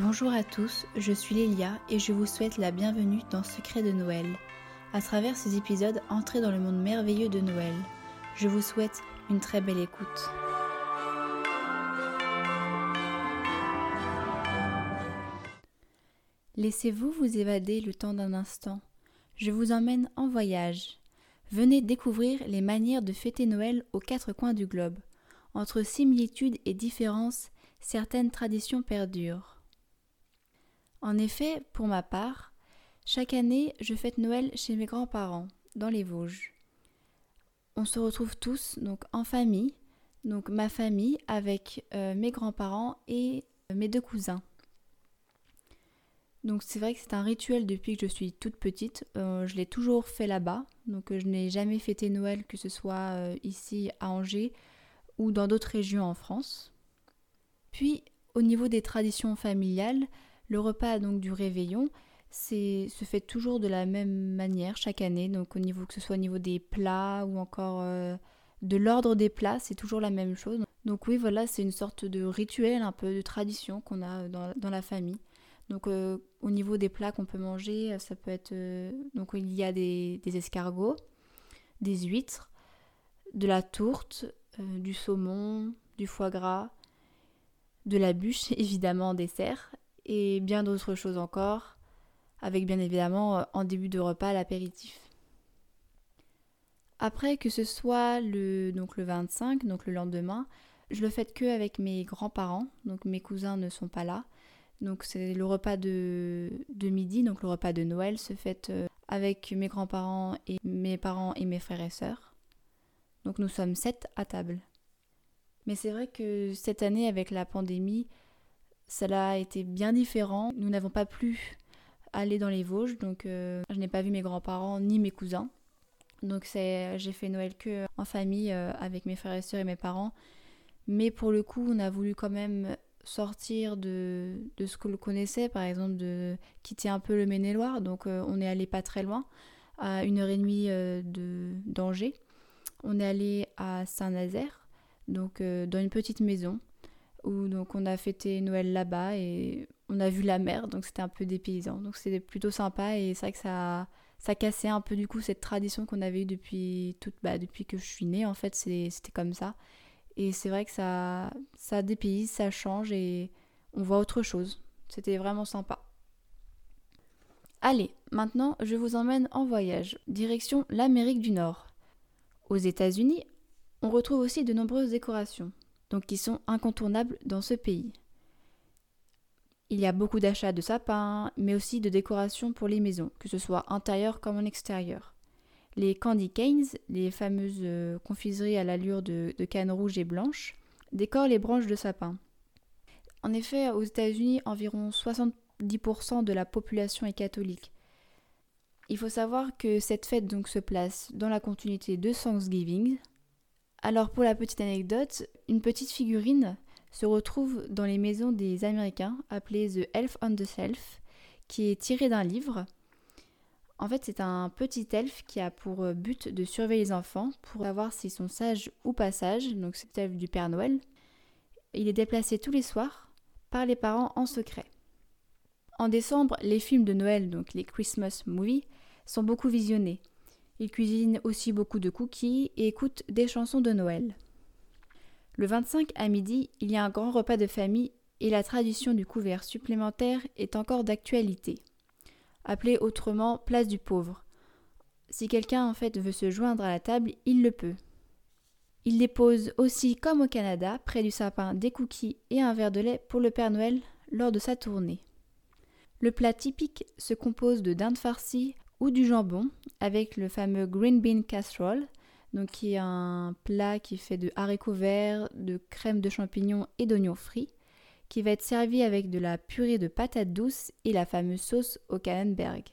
[0.00, 3.90] Bonjour à tous, je suis Lélia et je vous souhaite la bienvenue dans Secret de
[3.90, 4.26] Noël.
[4.92, 7.74] À travers ces épisodes, entrez dans le monde merveilleux de Noël.
[8.36, 10.30] Je vous souhaite une très belle écoute.
[16.54, 18.80] Laissez-vous vous évader le temps d'un instant.
[19.34, 21.00] Je vous emmène en voyage.
[21.50, 25.00] Venez découvrir les manières de fêter Noël aux quatre coins du globe.
[25.54, 27.48] Entre similitudes et différences,
[27.80, 29.57] certaines traditions perdurent.
[31.00, 32.52] En effet, pour ma part,
[33.04, 36.52] chaque année, je fête Noël chez mes grands-parents, dans les Vosges.
[37.76, 39.74] On se retrouve tous donc en famille,
[40.24, 44.42] donc ma famille avec euh, mes grands-parents et euh, mes deux cousins.
[46.42, 49.06] Donc c'est vrai que c'est un rituel depuis que je suis toute petite.
[49.16, 50.64] Euh, je l'ai toujours fait là-bas.
[50.86, 54.52] Donc je n'ai jamais fêté Noël que ce soit ici à Angers
[55.18, 56.72] ou dans d'autres régions en France.
[57.70, 58.02] Puis
[58.34, 60.06] au niveau des traditions familiales,
[60.48, 61.88] le repas donc du réveillon,
[62.30, 65.28] c'est se fait toujours de la même manière chaque année.
[65.28, 68.16] Donc au niveau que ce soit au niveau des plats ou encore euh,
[68.62, 70.64] de l'ordre des plats, c'est toujours la même chose.
[70.84, 74.70] Donc oui, voilà, c'est une sorte de rituel, un peu de tradition qu'on a dans,
[74.70, 75.18] la famille.
[75.68, 79.52] Donc euh, au niveau des plats qu'on peut manger, ça peut être euh, donc il
[79.52, 80.96] y a des, des, escargots,
[81.82, 82.50] des huîtres,
[83.34, 84.24] de la tourte,
[84.58, 86.70] du saumon, du foie gras,
[87.84, 89.72] de la bûche évidemment en dessert
[90.08, 91.76] et bien d'autres choses encore,
[92.40, 94.98] avec bien évidemment euh, en début de repas l'apéritif.
[96.98, 100.46] Après que ce soit le, donc le 25, donc le lendemain,
[100.90, 104.24] je le fais que avec mes grands-parents, donc mes cousins ne sont pas là.
[104.80, 108.86] Donc c'est le repas de, de, midi, donc le repas de Noël se fait euh,
[109.08, 112.34] avec mes grands-parents et mes parents et mes frères et sœurs.
[113.24, 114.60] Donc nous sommes sept à table.
[115.66, 118.06] Mais c'est vrai que cette année avec la pandémie,
[118.88, 120.52] cela a été bien différent.
[120.56, 121.58] Nous n'avons pas pu
[122.14, 125.48] aller dans les Vosges, donc euh, je n'ai pas vu mes grands-parents ni mes cousins.
[126.22, 129.76] Donc j'ai fait Noël que en famille euh, avec mes frères et sœurs et mes
[129.76, 130.12] parents.
[130.86, 135.48] Mais pour le coup, on a voulu quand même sortir de, ce que l'on connaissait,
[135.48, 137.82] par exemple de quitter un peu le Maine-et-Loire.
[137.82, 139.26] Donc euh, on est allé pas très loin,
[139.76, 142.14] à une heure et demie de d'Angers.
[142.84, 144.66] On est allé à Saint-Nazaire,
[145.08, 146.58] donc dans une petite maison
[147.28, 151.02] où donc on a fêté Noël là-bas et on a vu la mer, donc c'était
[151.02, 151.78] un peu dépaysant.
[151.78, 153.86] Donc c'était plutôt sympa et c'est vrai que ça,
[154.18, 157.64] ça cassait un peu du coup cette tradition qu'on avait eue depuis, toute, bah, depuis
[157.64, 159.54] que je suis née, en fait c'était comme ça.
[160.16, 163.30] Et c'est vrai que ça, ça dépayse, ça change et
[163.74, 164.62] on voit autre chose.
[164.88, 165.78] C'était vraiment sympa.
[167.60, 171.66] Allez, maintenant je vous emmène en voyage, direction l'Amérique du Nord.
[172.48, 173.24] Aux États-Unis,
[173.82, 175.52] on retrouve aussi de nombreuses décorations
[175.90, 177.92] donc qui sont incontournables dans ce pays.
[179.70, 183.28] Il y a beaucoup d'achats de sapins, mais aussi de décorations pour les maisons, que
[183.28, 185.14] ce soit intérieures comme en extérieur.
[185.76, 190.56] Les candy canes, les fameuses euh, confiseries à l'allure de, cannes rouges et blanches,
[190.92, 192.16] décorent les branches de sapin.
[193.22, 197.70] En effet, aux États-Unis, environ 70% de la population est catholique.
[198.88, 202.96] Il faut savoir que cette fête donc se place dans la continuité de Thanksgiving,
[203.82, 206.56] alors pour la petite anecdote, une petite figurine
[206.90, 211.00] se retrouve dans les maisons des Américains appelée The Elf on the Shelf,
[211.46, 212.66] qui est tirée d'un livre.
[213.78, 217.62] En fait, c'est un petit elfe qui a pour but de surveiller les enfants pour
[217.62, 220.80] savoir s'ils sont sages ou pas sages, donc c'est l'elfe du Père Noël.
[221.74, 223.08] Il est déplacé tous les soirs
[223.50, 224.64] par les parents en secret.
[225.78, 228.64] En décembre, les films de Noël, donc les Christmas movies,
[229.06, 230.00] sont beaucoup visionnés.
[230.60, 234.14] Il cuisine aussi beaucoup de cookies et écoute des chansons de Noël.
[235.36, 238.92] Le 25 à midi, il y a un grand repas de famille et la tradition
[238.92, 241.56] du couvert supplémentaire est encore d'actualité.
[242.44, 244.24] Appelée autrement place du pauvre.
[245.10, 247.76] Si quelqu'un en fait veut se joindre à la table, il le peut.
[248.84, 252.80] Il dépose aussi, comme au Canada, près du sapin des cookies et un verre de
[252.80, 253.80] lait pour le Père Noël
[254.10, 255.04] lors de sa tournée.
[256.00, 261.00] Le plat typique se compose de dinde farcie, ou du jambon avec le fameux green
[261.00, 261.86] bean casserole,
[262.32, 266.86] donc qui est un plat qui fait de haricots verts, de crème de champignons et
[266.86, 267.52] d'oignons frits,
[268.08, 271.78] qui va être servi avec de la purée de patates douces et la fameuse sauce
[271.88, 272.64] au Canenberg.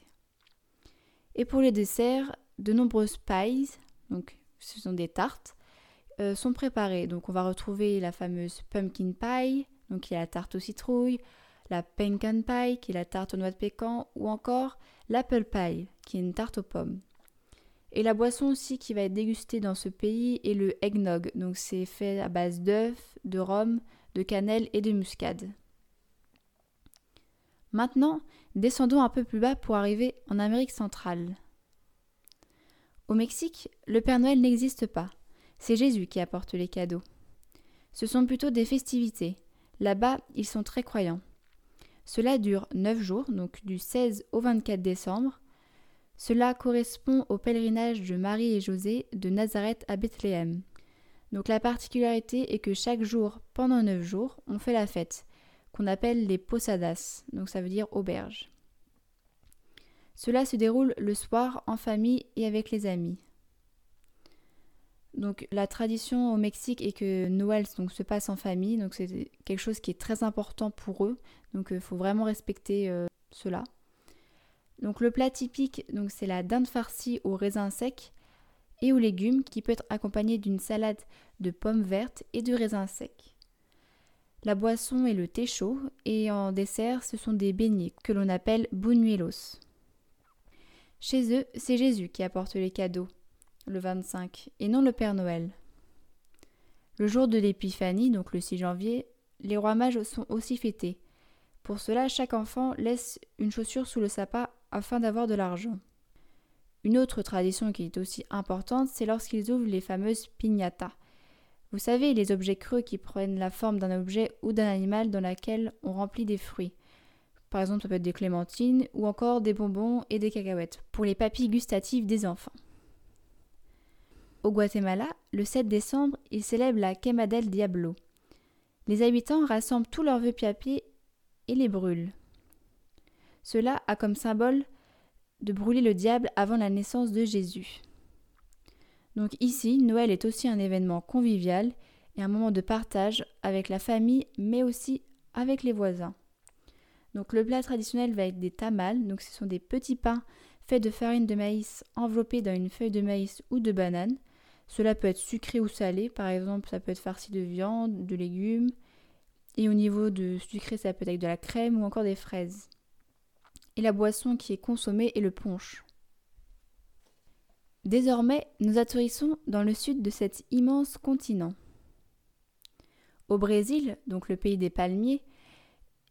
[1.34, 3.70] Et pour les desserts, de nombreuses pies,
[4.10, 5.56] donc ce sont des tartes,
[6.20, 7.06] euh, sont préparées.
[7.06, 11.20] Donc on va retrouver la fameuse pumpkin pie, donc qui est la tarte aux citrouilles,
[11.70, 14.78] la pecan pie, qui est la tarte aux noix de pécan, ou encore
[15.08, 17.00] l'apple pie, qui est une tarte aux pommes.
[17.92, 21.56] Et la boisson aussi qui va être dégustée dans ce pays est le eggnog, donc
[21.56, 23.80] c'est fait à base d'œufs, de rhum,
[24.14, 25.50] de cannelle et de muscade.
[27.72, 28.20] Maintenant,
[28.54, 31.36] descendons un peu plus bas pour arriver en Amérique centrale.
[33.08, 35.10] Au Mexique, le Père Noël n'existe pas.
[35.58, 37.02] C'est Jésus qui apporte les cadeaux.
[37.92, 39.38] Ce sont plutôt des festivités.
[39.80, 41.20] Là-bas, ils sont très croyants.
[42.06, 45.40] Cela dure 9 jours, donc du 16 au 24 décembre.
[46.16, 50.62] Cela correspond au pèlerinage de Marie et José de Nazareth à Bethléem.
[51.32, 55.26] Donc la particularité est que chaque jour, pendant 9 jours, on fait la fête,
[55.72, 58.52] qu'on appelle les posadas, donc ça veut dire auberge.
[60.14, 63.18] Cela se déroule le soir en famille et avec les amis.
[65.50, 69.80] La tradition au Mexique est que Noël se passe en famille, donc c'est quelque chose
[69.80, 71.18] qui est très important pour eux,
[71.54, 73.64] donc il euh, faut vraiment respecter euh, cela.
[74.82, 78.12] Donc le plat typique, c'est la dinde farcie aux raisins secs
[78.82, 81.00] et aux légumes qui peut être accompagnée d'une salade
[81.40, 83.34] de pommes vertes et de raisins secs.
[84.44, 88.28] La boisson est le thé chaud et en dessert, ce sont des beignets que l'on
[88.28, 89.58] appelle buñuelos.
[91.00, 93.08] Chez eux, c'est Jésus qui apporte les cadeaux,
[93.66, 95.50] le 25, et non le Père Noël.
[96.98, 99.06] Le jour de l'Épiphanie, donc le 6 janvier,
[99.40, 100.98] les rois mages sont aussi fêtés.
[101.62, 105.78] Pour cela, chaque enfant laisse une chaussure sous le sapin afin d'avoir de l'argent.
[106.84, 110.92] Une autre tradition qui est aussi importante, c'est lorsqu'ils ouvrent les fameuses piñatas.
[111.72, 115.20] Vous savez, les objets creux qui prennent la forme d'un objet ou d'un animal dans
[115.20, 116.72] lequel on remplit des fruits.
[117.50, 121.04] Par exemple, ça peut être des clémentines ou encore des bonbons et des cacahuètes pour
[121.04, 122.52] les papilles gustatives des enfants.
[124.46, 127.96] Au Guatemala, le 7 décembre, ils célèbrent la Quema del Diablo.
[128.86, 130.84] Les habitants rassemblent tous leurs vœux papier
[131.48, 132.12] et les brûlent.
[133.42, 134.62] Cela a comme symbole
[135.40, 137.82] de brûler le diable avant la naissance de Jésus.
[139.16, 141.72] Donc ici, Noël est aussi un événement convivial
[142.14, 145.02] et un moment de partage avec la famille, mais aussi
[145.34, 146.14] avec les voisins.
[147.16, 150.22] Donc le plat traditionnel va être des tamales, donc ce sont des petits pains
[150.68, 154.16] faits de farine de maïs enveloppés dans une feuille de maïs ou de banane.
[154.66, 158.16] Cela peut être sucré ou salé, par exemple ça peut être farci de viande, de
[158.16, 158.70] légumes,
[159.56, 162.68] et au niveau de sucré ça peut être de la crème ou encore des fraises
[163.76, 165.84] et la boisson qui est consommée est le punch.
[167.84, 171.54] Désormais, nous atterrissons dans le sud de cet immense continent.
[173.28, 175.22] Au Brésil, donc le pays des palmiers,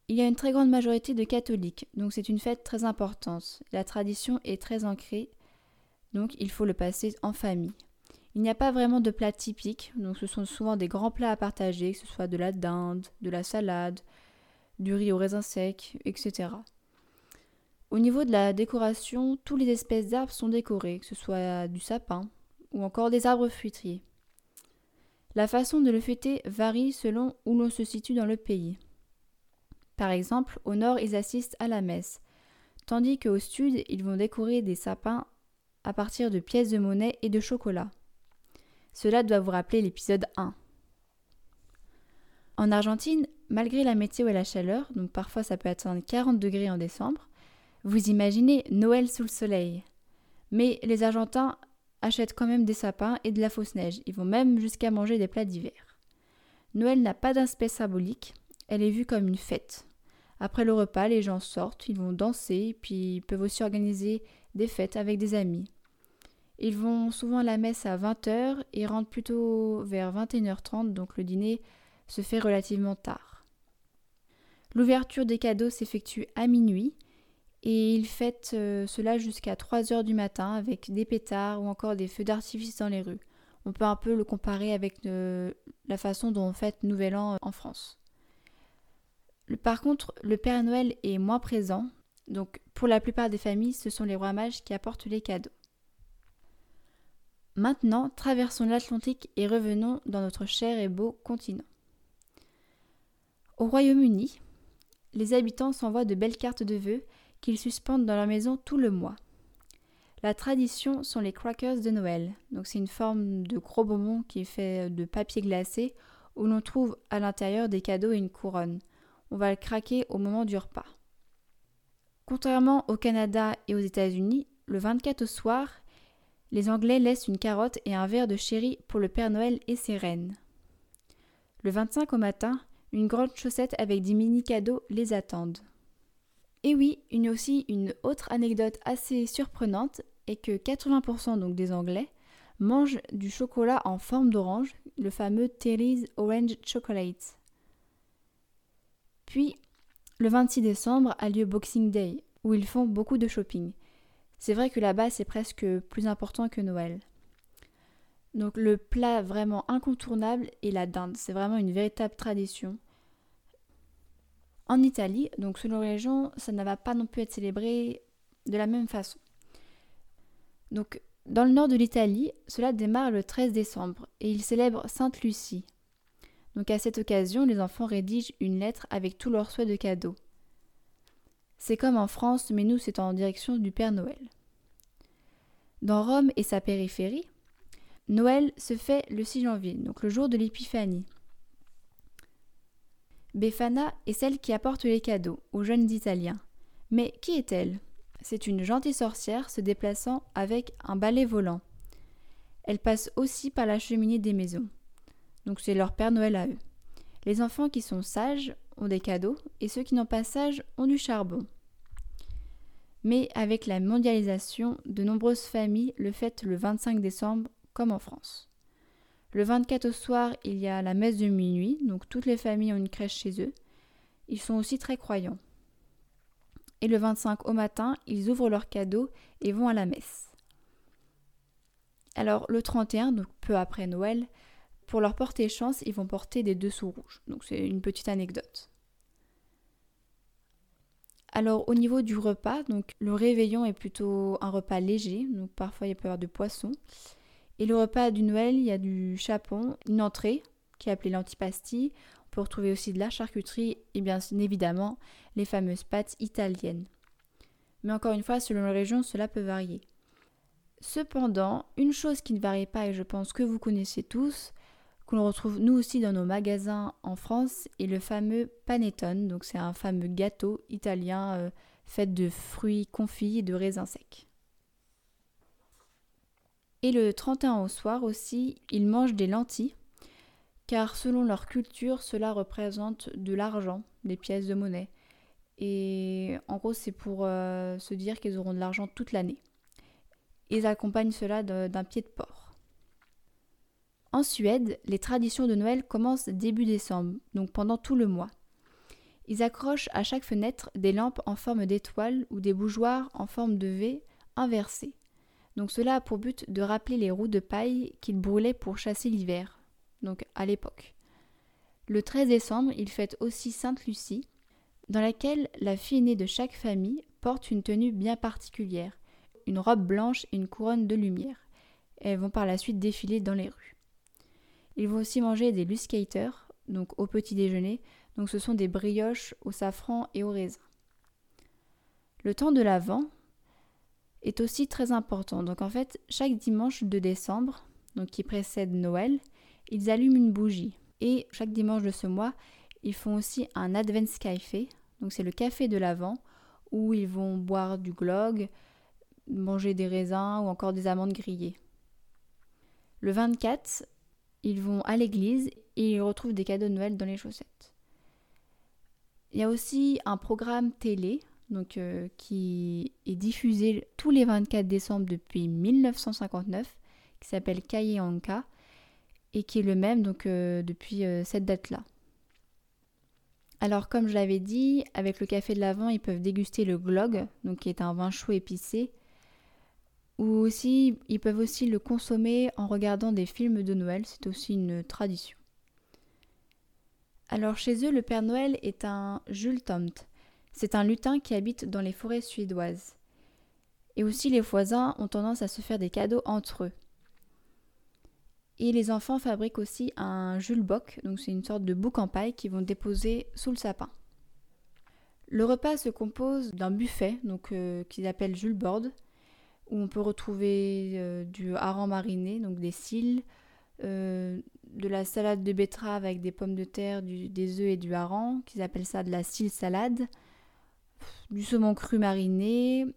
[0.07, 3.63] il y a une très grande majorité de catholiques, donc c'est une fête très importante.
[3.71, 5.31] La tradition est très ancrée,
[6.13, 7.73] donc il faut le passer en famille.
[8.35, 11.31] Il n'y a pas vraiment de plat typique, donc ce sont souvent des grands plats
[11.31, 14.01] à partager, que ce soit de la dinde, de la salade,
[14.77, 16.49] du riz au raisin sec, etc.
[17.91, 21.79] Au niveau de la décoration, toutes les espèces d'arbres sont décorées, que ce soit du
[21.79, 22.21] sapin
[22.73, 24.01] ou encore des arbres fruitiers.
[25.33, 28.77] La façon de le fêter varie selon où l'on se situe dans le pays.
[29.95, 32.19] Par exemple, au nord, ils assistent à la messe,
[32.85, 35.25] tandis qu'au sud, ils vont décorer des sapins
[35.85, 37.91] à partir de pièces de monnaie et de chocolat.
[38.95, 40.55] Cela doit vous rappeler l'épisode 1.
[42.55, 46.71] En Argentine, malgré la météo et la chaleur, donc parfois ça peut atteindre 40 degrés
[46.71, 47.27] en décembre,
[47.83, 49.83] vous imaginez Noël sous le soleil.
[50.49, 51.57] Mais les Argentins
[52.01, 53.99] achètent quand même des sapins et de la fausse neige.
[54.05, 55.99] Ils vont même jusqu'à manger des plats d'hiver.
[56.73, 58.33] Noël n'a pas d'aspect symbolique,
[58.69, 59.85] elle est vue comme une fête.
[60.39, 64.23] Après le repas, les gens sortent, ils vont danser, puis ils peuvent aussi organiser
[64.55, 65.69] des fêtes avec des amis.
[66.59, 71.23] Ils vont souvent à la messe à 20h et rentrent plutôt vers 21h30, donc le
[71.23, 71.61] dîner
[72.07, 73.45] se fait relativement tard.
[74.73, 76.93] L'ouverture des cadeaux s'effectue à minuit
[77.63, 81.95] et ils fêtent euh, cela jusqu'à 3 heures du matin avec des pétards ou encore
[81.95, 83.19] des feux d'artifice dans les rues.
[83.65, 85.51] On peut un peu le comparer avec euh,
[85.87, 87.97] la façon dont on fête Nouvel An en France.
[89.63, 91.89] par contre, le Père Noël est moins présent,
[92.27, 95.51] donc pour la plupart des familles, ce sont les rois mages qui apportent les cadeaux.
[97.55, 101.63] Maintenant, traversons l'Atlantique et revenons dans notre cher et beau continent.
[103.57, 104.41] Au Royaume-Uni,
[105.13, 107.03] les habitants s'envoient de belles cartes de vœux
[107.39, 109.15] qu'ils suspendent dans leur maison tout le mois.
[110.23, 112.33] La tradition sont les crackers de Noël.
[112.51, 115.93] Donc c'est une forme de gros bonbon qui est fait de papier glacé
[116.35, 118.79] où l'on trouve à l'intérieur des cadeaux et une couronne.
[119.31, 120.85] On va le craquer au moment du repas.
[122.25, 125.69] Contrairement au Canada et aux États-Unis, le 24 au soir,
[126.51, 129.75] les Anglais laissent une carotte et un verre de sherry pour le Père Noël et
[129.75, 130.35] ses reines.
[131.63, 132.59] Le 25 au matin,
[132.91, 135.57] une grande chaussette avec des mini cadeaux les attendent.
[136.63, 142.09] Et oui, a aussi une autre anecdote assez surprenante est que 80% donc des Anglais
[142.59, 147.37] mangent du chocolat en forme d'orange, le fameux Terry's Orange Chocolate.
[149.25, 149.57] Puis,
[150.17, 153.73] Le 26 décembre a lieu Boxing Day, où ils font beaucoup de shopping.
[154.45, 156.99] C'est vrai que là-bas, c'est presque plus important que Noël.
[158.35, 161.17] Donc le plat vraiment incontournable est la dinde.
[161.17, 162.77] C'est vraiment une véritable tradition.
[164.67, 168.03] En Italie, donc selon les régions, ça ne va pas non plus être célébré
[168.45, 169.17] de la même façon.
[170.69, 175.23] Donc dans le nord de l'Italie, cela démarre le 13 décembre et ils célèbrent Sainte
[175.23, 175.65] Lucie.
[176.55, 180.15] Donc à cette occasion, les enfants rédigent une lettre avec tous leurs souhaits de cadeaux.
[181.57, 184.19] C'est comme en France, mais nous c'est en direction du Père Noël.
[185.81, 187.27] Dans Rome et sa périphérie,
[188.07, 191.05] Noël se fait le 6 janvier, donc le jour de l'Épiphanie.
[193.33, 196.39] Befana est celle qui apporte les cadeaux aux jeunes Italiens.
[196.91, 197.79] Mais qui est-elle?
[198.21, 201.61] C'est une gentille sorcière se déplaçant avec un balai volant.
[202.63, 204.67] Elle passe aussi par la cheminée des maisons.
[205.45, 206.57] Donc c'est leur Père Noël à eux.
[207.25, 210.87] Les enfants qui sont sages ont des cadeaux et ceux qui n'ont pas sages ont
[210.87, 211.45] du charbon.
[213.05, 218.49] Mais avec la mondialisation, de nombreuses familles le fêtent le 25 décembre comme en France.
[219.31, 222.73] Le 24 au soir, il y a la messe de minuit, donc toutes les familles
[222.73, 223.53] ont une crèche chez eux.
[224.27, 225.37] Ils sont aussi très croyants.
[226.81, 230.31] Et le 25 au matin, ils ouvrent leurs cadeaux et vont à la messe.
[232.15, 234.25] Alors le 31, donc peu après Noël,
[234.87, 237.21] pour leur porter chance, ils vont porter des dessous rouges.
[237.27, 238.71] Donc c'est une petite anecdote.
[241.37, 245.87] Alors au niveau du repas, donc le réveillon est plutôt un repas léger, donc parfois
[245.87, 246.71] il peut y avoir du poisson.
[247.59, 250.43] Et le repas du Noël, il y a du chapon, une entrée
[250.79, 251.91] qui est appelée l'antipasti.
[252.27, 254.97] On peut retrouver aussi de la charcuterie et bien évidemment
[255.35, 256.85] les fameuses pâtes italiennes.
[257.83, 259.81] Mais encore une fois, selon la région, cela peut varier.
[260.79, 264.53] Cependant, une chose qui ne varie pas et je pense que vous connaissez tous,
[265.05, 269.27] qu'on retrouve nous aussi dans nos magasins en France, est le fameux panettone.
[269.27, 271.49] Donc c'est un fameux gâteau italien euh,
[271.85, 274.27] fait de fruits confits et de raisins secs.
[276.81, 279.75] Et le 31 au soir aussi, ils mangent des lentilles,
[280.67, 284.89] car selon leur culture, cela représente de l'argent, des pièces de monnaie.
[285.57, 289.37] Et en gros, c'est pour euh, se dire qu'ils auront de l'argent toute l'année.
[290.49, 292.44] Ils accompagnent cela d'un pied de porc.
[294.15, 298.29] En Suède, les traditions de Noël commencent début décembre, donc pendant tout le mois.
[299.27, 303.57] Ils accrochent à chaque fenêtre des lampes en forme d'étoile ou des bougeoirs en forme
[303.57, 304.03] de V
[304.37, 304.93] inversés.
[305.57, 309.09] Donc cela a pour but de rappeler les roues de paille qu'ils brûlaient pour chasser
[309.09, 309.59] l'hiver,
[310.01, 310.95] donc à l'époque.
[311.89, 314.29] Le 13 décembre, ils fêtent aussi Sainte Lucie,
[314.87, 318.97] dans laquelle la fille aînée de chaque famille porte une tenue bien particulière,
[319.45, 321.49] une robe blanche et une couronne de lumière.
[321.97, 323.74] Elles vont par la suite défiler dans les rues.
[324.75, 327.81] Ils vont aussi manger des luskaters, donc au petit déjeuner,
[328.17, 330.59] donc ce sont des brioches au safran et au raisin.
[332.23, 333.03] Le temps de l'Avent,
[334.25, 335.43] est aussi très important.
[335.43, 337.63] Donc en fait, chaque dimanche de décembre,
[338.11, 339.19] qui précède Noël,
[339.69, 340.73] ils allument une bougie.
[340.99, 342.33] Et chaque dimanche de ce mois,
[342.83, 344.67] ils font aussi un Advent Café.
[344.99, 346.15] Donc c'est le café de l'Avent
[346.71, 348.49] où ils vont boire du glog,
[349.27, 351.57] manger des raisins ou encore des amandes grillées.
[352.99, 353.85] Le 24,
[354.45, 357.73] ils vont à l'église et ils retrouvent des cadeaux de Noël dans les chaussettes.
[359.33, 361.19] Il y a aussi un programme télé
[361.77, 366.77] euh, qui est diffusé tous les 24 décembre depuis 1959,
[367.19, 368.45] qui s'appelle Kaye Anka,
[369.33, 371.83] et qui est le même donc, euh, depuis euh, cette date-là.
[373.59, 377.25] Alors, comme je l'avais dit, avec le café de l'Avent, ils peuvent déguster le glog,
[377.59, 378.91] qui est un vin chaud épicé,
[380.17, 384.53] ou aussi ils peuvent aussi le consommer en regardant des films de Noël, c'est aussi
[384.53, 385.37] une tradition.
[387.29, 390.07] Alors chez eux, le Père Noël est un Jules Tomt,
[390.51, 392.95] c'est un lutin qui habite dans les forêts suédoises.
[393.97, 396.71] Et aussi les voisins ont tendance à se faire des cadeaux entre eux.
[398.59, 402.07] Et les enfants fabriquent aussi un Jules Bock, donc c'est une sorte de bouc en
[402.07, 403.89] paille qu'ils vont déposer sous le sapin.
[405.27, 408.91] Le repas se compose d'un buffet, donc euh, qu'ils appellent Jules Board,
[409.69, 413.23] où on peut retrouver euh, du hareng mariné, donc des cils,
[413.83, 414.39] euh,
[414.73, 418.41] de la salade de betterave avec des pommes de terre, des œufs et du hareng,
[418.45, 420.07] qu'ils appellent ça de la cils salade,
[421.31, 422.87] du saumon cru mariné,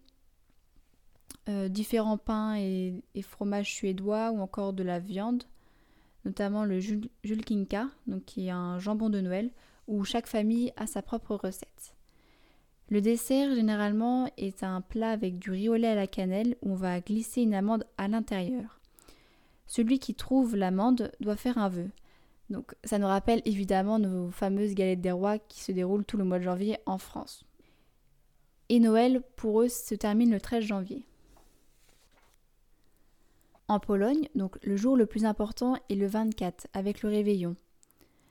[1.47, 5.43] euh, différents pains et, fromages suédois ou encore de la viande,
[6.25, 6.79] notamment le
[7.23, 7.87] julkinka,
[8.25, 9.49] qui est un jambon de Noël,
[9.87, 11.95] où chaque famille a sa propre recette.
[12.89, 16.71] Le dessert généralement est un plat avec du riz au lait à la cannelle où
[16.71, 18.79] on va glisser une amande à l'intérieur.
[19.67, 21.89] Celui qui trouve l'amande doit faire un vœu.
[22.49, 26.23] Donc ça nous rappelle évidemment nos fameuses galettes des rois qui se déroulent tout le
[26.23, 27.45] mois de janvier en France.
[28.69, 31.05] Et Noël, pour eux, se termine le 13 janvier.
[33.67, 37.55] En Pologne, donc le jour le plus important est le 24, avec le réveillon.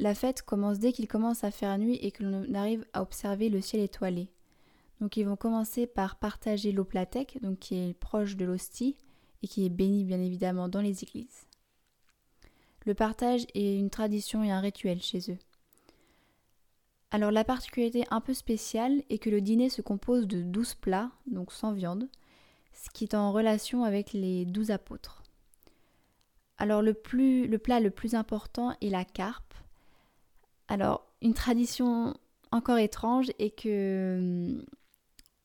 [0.01, 3.49] La fête commence dès qu'il commence à faire nuit et que l'on arrive à observer
[3.49, 4.29] le ciel étoilé.
[5.01, 8.97] Donc ils vont commencer par partager l'oplatek, donc qui est proche de l'hostie
[9.43, 11.47] et qui est béni bien évidemment dans les églises.
[12.85, 15.39] Le partage est une tradition et un rituel chez eux.
[17.11, 21.11] Alors la particularité un peu spéciale est que le dîner se compose de douze plats,
[21.27, 22.09] donc sans viande,
[22.73, 25.23] ce qui est en relation avec les douze apôtres.
[26.59, 29.55] Alors le, plus, le plat le plus important est la carpe.
[30.67, 32.15] Alors une tradition
[32.51, 34.65] encore étrange est que hum,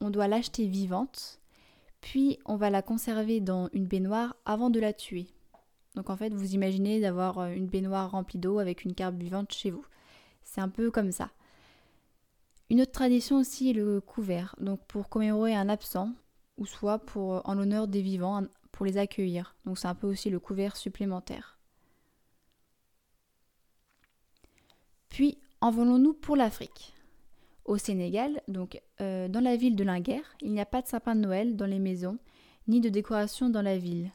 [0.03, 1.39] on doit l'acheter vivante,
[2.01, 5.27] puis on va la conserver dans une baignoire avant de la tuer.
[5.95, 9.53] Donc en fait, vous imaginez d'avoir euh, une baignoire remplie d'eau avec une carpe vivante
[9.53, 9.85] chez vous.
[10.43, 11.31] C'est un peu comme ça.
[12.69, 16.11] Une autre tradition aussi est le couvert, donc pour commémorer un absent,
[16.57, 19.55] ou soit euh, en l'honneur des vivants, pour les accueillir.
[19.65, 21.57] Donc c'est un peu aussi le couvert supplémentaire.
[25.07, 26.93] Puis envolons-nous pour l'Afrique.
[27.65, 31.15] Au Sénégal, donc euh, dans la ville de Linguerre, il n'y a pas de sapin
[31.15, 32.17] de Noël dans les maisons,
[32.67, 34.11] ni de décoration dans la ville.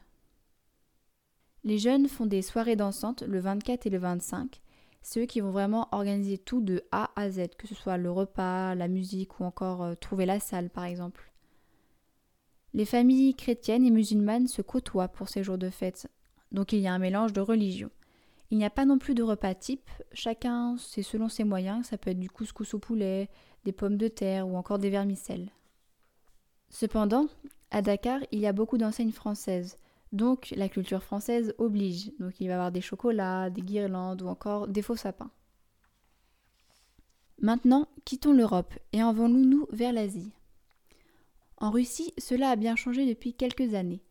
[1.63, 4.61] Les jeunes font des soirées dansantes le 24 et le 25.
[5.01, 8.75] Ceux qui vont vraiment organiser tout de A à Z, que ce soit le repas,
[8.75, 11.31] la musique ou encore euh, trouver la salle par exemple.
[12.73, 16.07] Les familles chrétiennes et musulmanes se côtoient pour ces jours de fête,
[16.51, 17.89] donc il y a un mélange de religions.
[18.51, 21.97] Il n'y a pas non plus de repas type, chacun c'est selon ses moyens, ça
[21.97, 23.29] peut être du couscous au poulet,
[23.63, 25.51] des pommes de terre ou encore des vermicelles.
[26.69, 27.27] Cependant,
[27.71, 29.77] à Dakar, il y a beaucoup d'enseignes françaises,
[30.11, 32.11] donc la culture française oblige.
[32.19, 35.31] Donc il va y avoir des chocolats, des guirlandes ou encore des faux sapins.
[37.41, 40.31] Maintenant, quittons l'Europe et envolons-nous vers l'Asie.
[41.57, 44.01] En Russie, cela a bien changé depuis quelques années.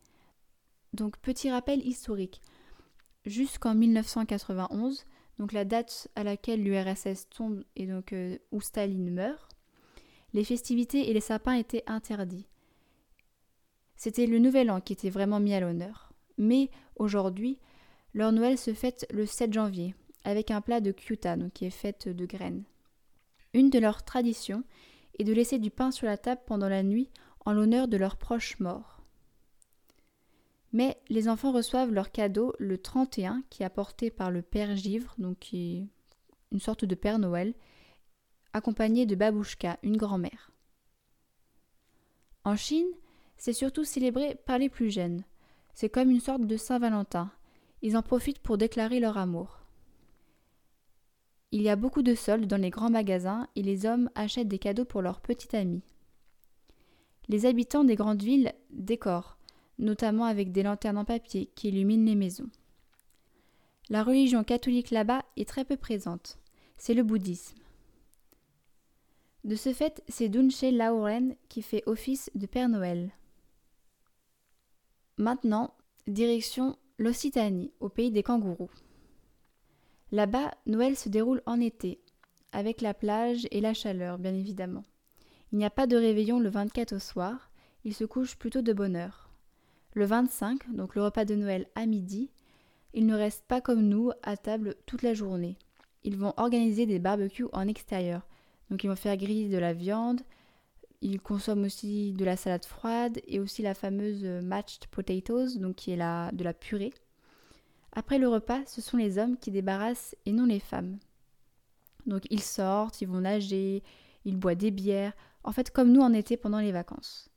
[0.93, 2.41] Donc petit rappel historique.
[3.29, 5.05] Jusqu'en 1991,
[5.37, 9.55] donc la date à laquelle l'URSS tombe et donc euh, où Staline meurt,
[10.33, 12.47] les festivités et les sapins étaient interdits.
[13.95, 16.11] C'était le nouvel an qui était vraiment mis à l'honneur.
[16.39, 17.59] Mais aujourd'hui,
[18.15, 22.07] leur Noël se fête le 7 janvier, avec un plat de kyuta, qui est fait
[22.07, 22.63] de graines.
[23.53, 24.63] Une de leurs traditions
[25.19, 27.11] est de laisser du pain sur la table pendant la nuit
[27.45, 28.98] en l'honneur de leurs proches morts.
[30.71, 35.15] Mais les enfants reçoivent leur cadeau le 31, qui est apporté par le Père Givre,
[35.17, 37.53] donc une sorte de Père Noël,
[38.53, 40.51] accompagné de Babouchka, une grand-mère.
[42.43, 42.89] En Chine,
[43.37, 45.23] c'est surtout célébré par les plus jeunes.
[45.73, 47.31] C'est comme une sorte de Saint-Valentin.
[47.81, 49.59] Ils en profitent pour déclarer leur amour.
[51.51, 54.59] Il y a beaucoup de soldes dans les grands magasins et les hommes achètent des
[54.59, 55.81] cadeaux pour leurs petits amis.
[57.27, 59.38] Les habitants des grandes villes décorent,
[59.79, 62.49] notamment avec des lanternes en papier qui illuminent les maisons.
[63.89, 66.37] La religion catholique là-bas est très peu présente.
[66.77, 67.57] C'est le bouddhisme.
[69.43, 73.11] De ce fait, c'est Dunche Lauren qui fait office de Père Noël.
[75.17, 75.73] Maintenant,
[76.07, 78.69] direction l'Occitanie, au pays des kangourous.
[80.11, 81.99] Là-bas, Noël se déroule en été,
[82.51, 84.83] avec la plage et la chaleur, bien évidemment.
[85.51, 87.51] Il n'y a pas de réveillon le 24 au soir,
[87.85, 89.28] il se couche plutôt de bonne heure.
[89.93, 92.29] Le 25, donc le repas de Noël à midi,
[92.93, 95.57] ils ne restent pas comme nous à table toute la journée.
[96.03, 98.21] Ils vont organiser des barbecues en extérieur.
[98.69, 100.21] Donc ils vont faire griller de la viande,
[101.01, 105.91] ils consomment aussi de la salade froide et aussi la fameuse matched potatoes, donc qui
[105.91, 106.93] est la, de la purée.
[107.93, 110.99] Après le repas, ce sont les hommes qui débarrassent et non les femmes.
[112.05, 113.83] Donc ils sortent, ils vont nager,
[114.25, 117.28] ils boivent des bières, en fait comme nous en été pendant les vacances.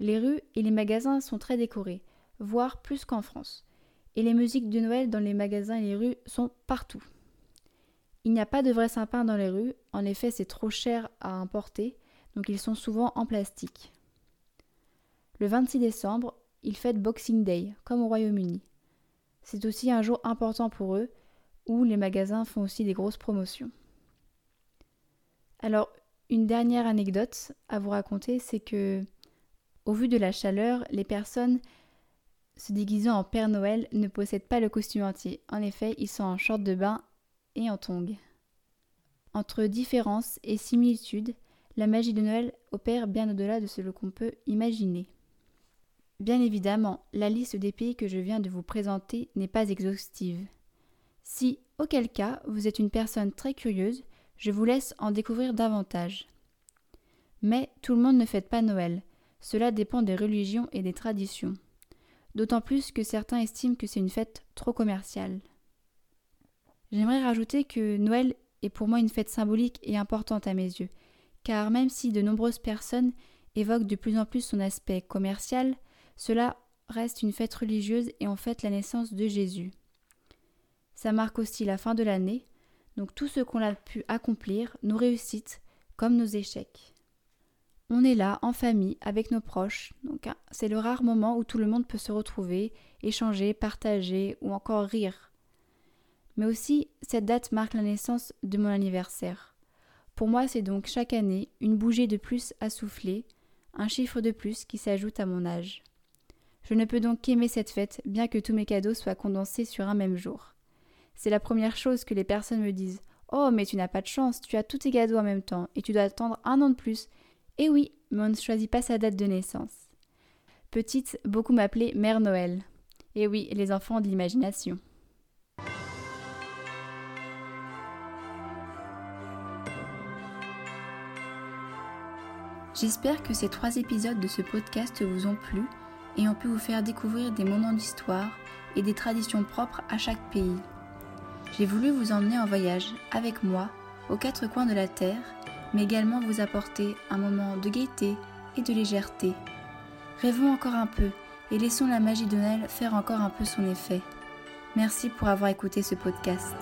[0.00, 2.02] Les rues et les magasins sont très décorés,
[2.38, 3.64] voire plus qu'en France.
[4.16, 7.02] Et les musiques de Noël dans les magasins et les rues sont partout.
[8.24, 11.08] Il n'y a pas de vrai sapin dans les rues, en effet c'est trop cher
[11.20, 11.96] à importer,
[12.36, 13.92] donc ils sont souvent en plastique.
[15.40, 18.60] Le 26 décembre, ils fêtent Boxing Day, comme au Royaume-Uni.
[19.42, 21.10] C'est aussi un jour important pour eux,
[21.66, 23.70] où les magasins font aussi des grosses promotions.
[25.60, 25.90] Alors,
[26.30, 29.02] une dernière anecdote à vous raconter, c'est que,
[29.88, 31.60] au vu de la chaleur, les personnes
[32.58, 35.40] se déguisant en Père Noël ne possèdent pas le costume entier.
[35.48, 37.00] En effet, ils sont en short de bain
[37.54, 38.14] et en tongs.
[39.32, 41.34] Entre différences et similitudes,
[41.78, 45.08] la magie de Noël opère bien au-delà de ce qu'on peut imaginer.
[46.20, 50.46] Bien évidemment, la liste des pays que je viens de vous présenter n'est pas exhaustive.
[51.22, 54.04] Si, auquel cas, vous êtes une personne très curieuse,
[54.36, 56.28] je vous laisse en découvrir davantage.
[57.40, 59.02] Mais tout le monde ne fête pas Noël.
[59.40, 61.54] Cela dépend des religions et des traditions.
[62.34, 65.40] D'autant plus que certains estiment que c'est une fête trop commerciale.
[66.92, 70.88] J'aimerais rajouter que Noël est pour moi une fête symbolique et importante à mes yeux,
[71.44, 73.12] car même si de nombreuses personnes
[73.54, 75.76] évoquent de plus en plus son aspect commercial,
[76.16, 76.56] cela
[76.88, 79.70] reste une fête religieuse et en fait la naissance de Jésus.
[80.94, 82.46] Ça marque aussi la fin de l'année,
[82.96, 85.60] donc tout ce qu'on a pu accomplir, nos réussites
[85.96, 86.94] comme nos échecs.
[87.90, 91.44] On est là en famille avec nos proches, donc hein, c'est le rare moment où
[91.44, 92.72] tout le monde peut se retrouver,
[93.02, 95.32] échanger, partager ou encore rire.
[96.36, 99.56] Mais aussi, cette date marque la naissance de mon anniversaire.
[100.14, 103.24] Pour moi, c'est donc chaque année une bougie de plus à souffler,
[103.72, 105.82] un chiffre de plus qui s'ajoute à mon âge.
[106.62, 109.88] Je ne peux donc qu'aimer cette fête, bien que tous mes cadeaux soient condensés sur
[109.88, 110.54] un même jour.
[111.14, 113.00] C'est la première chose que les personnes me disent.
[113.32, 115.68] Oh, mais tu n'as pas de chance, tu as tous tes cadeaux en même temps,
[115.74, 117.08] et tu dois attendre un an de plus.
[117.58, 119.72] Et oui, mais on ne choisit pas sa date de naissance.
[120.70, 122.62] Petite, beaucoup m'appelaient Mère Noël.
[123.16, 124.78] Et oui, les enfants de l'imagination.
[132.80, 135.62] J'espère que ces trois épisodes de ce podcast vous ont plu
[136.16, 138.30] et ont pu vous faire découvrir des moments d'histoire
[138.76, 140.56] et des traditions propres à chaque pays.
[141.56, 143.68] J'ai voulu vous emmener en voyage avec moi
[144.10, 145.18] aux quatre coins de la Terre,
[145.74, 148.16] mais également vous apporter un moment de gaieté
[148.56, 149.32] et de légèreté.
[150.20, 151.10] Rêvons encore un peu
[151.50, 154.00] et laissons la magie de Noël faire encore un peu son effet.
[154.76, 156.56] Merci pour avoir écouté ce podcast.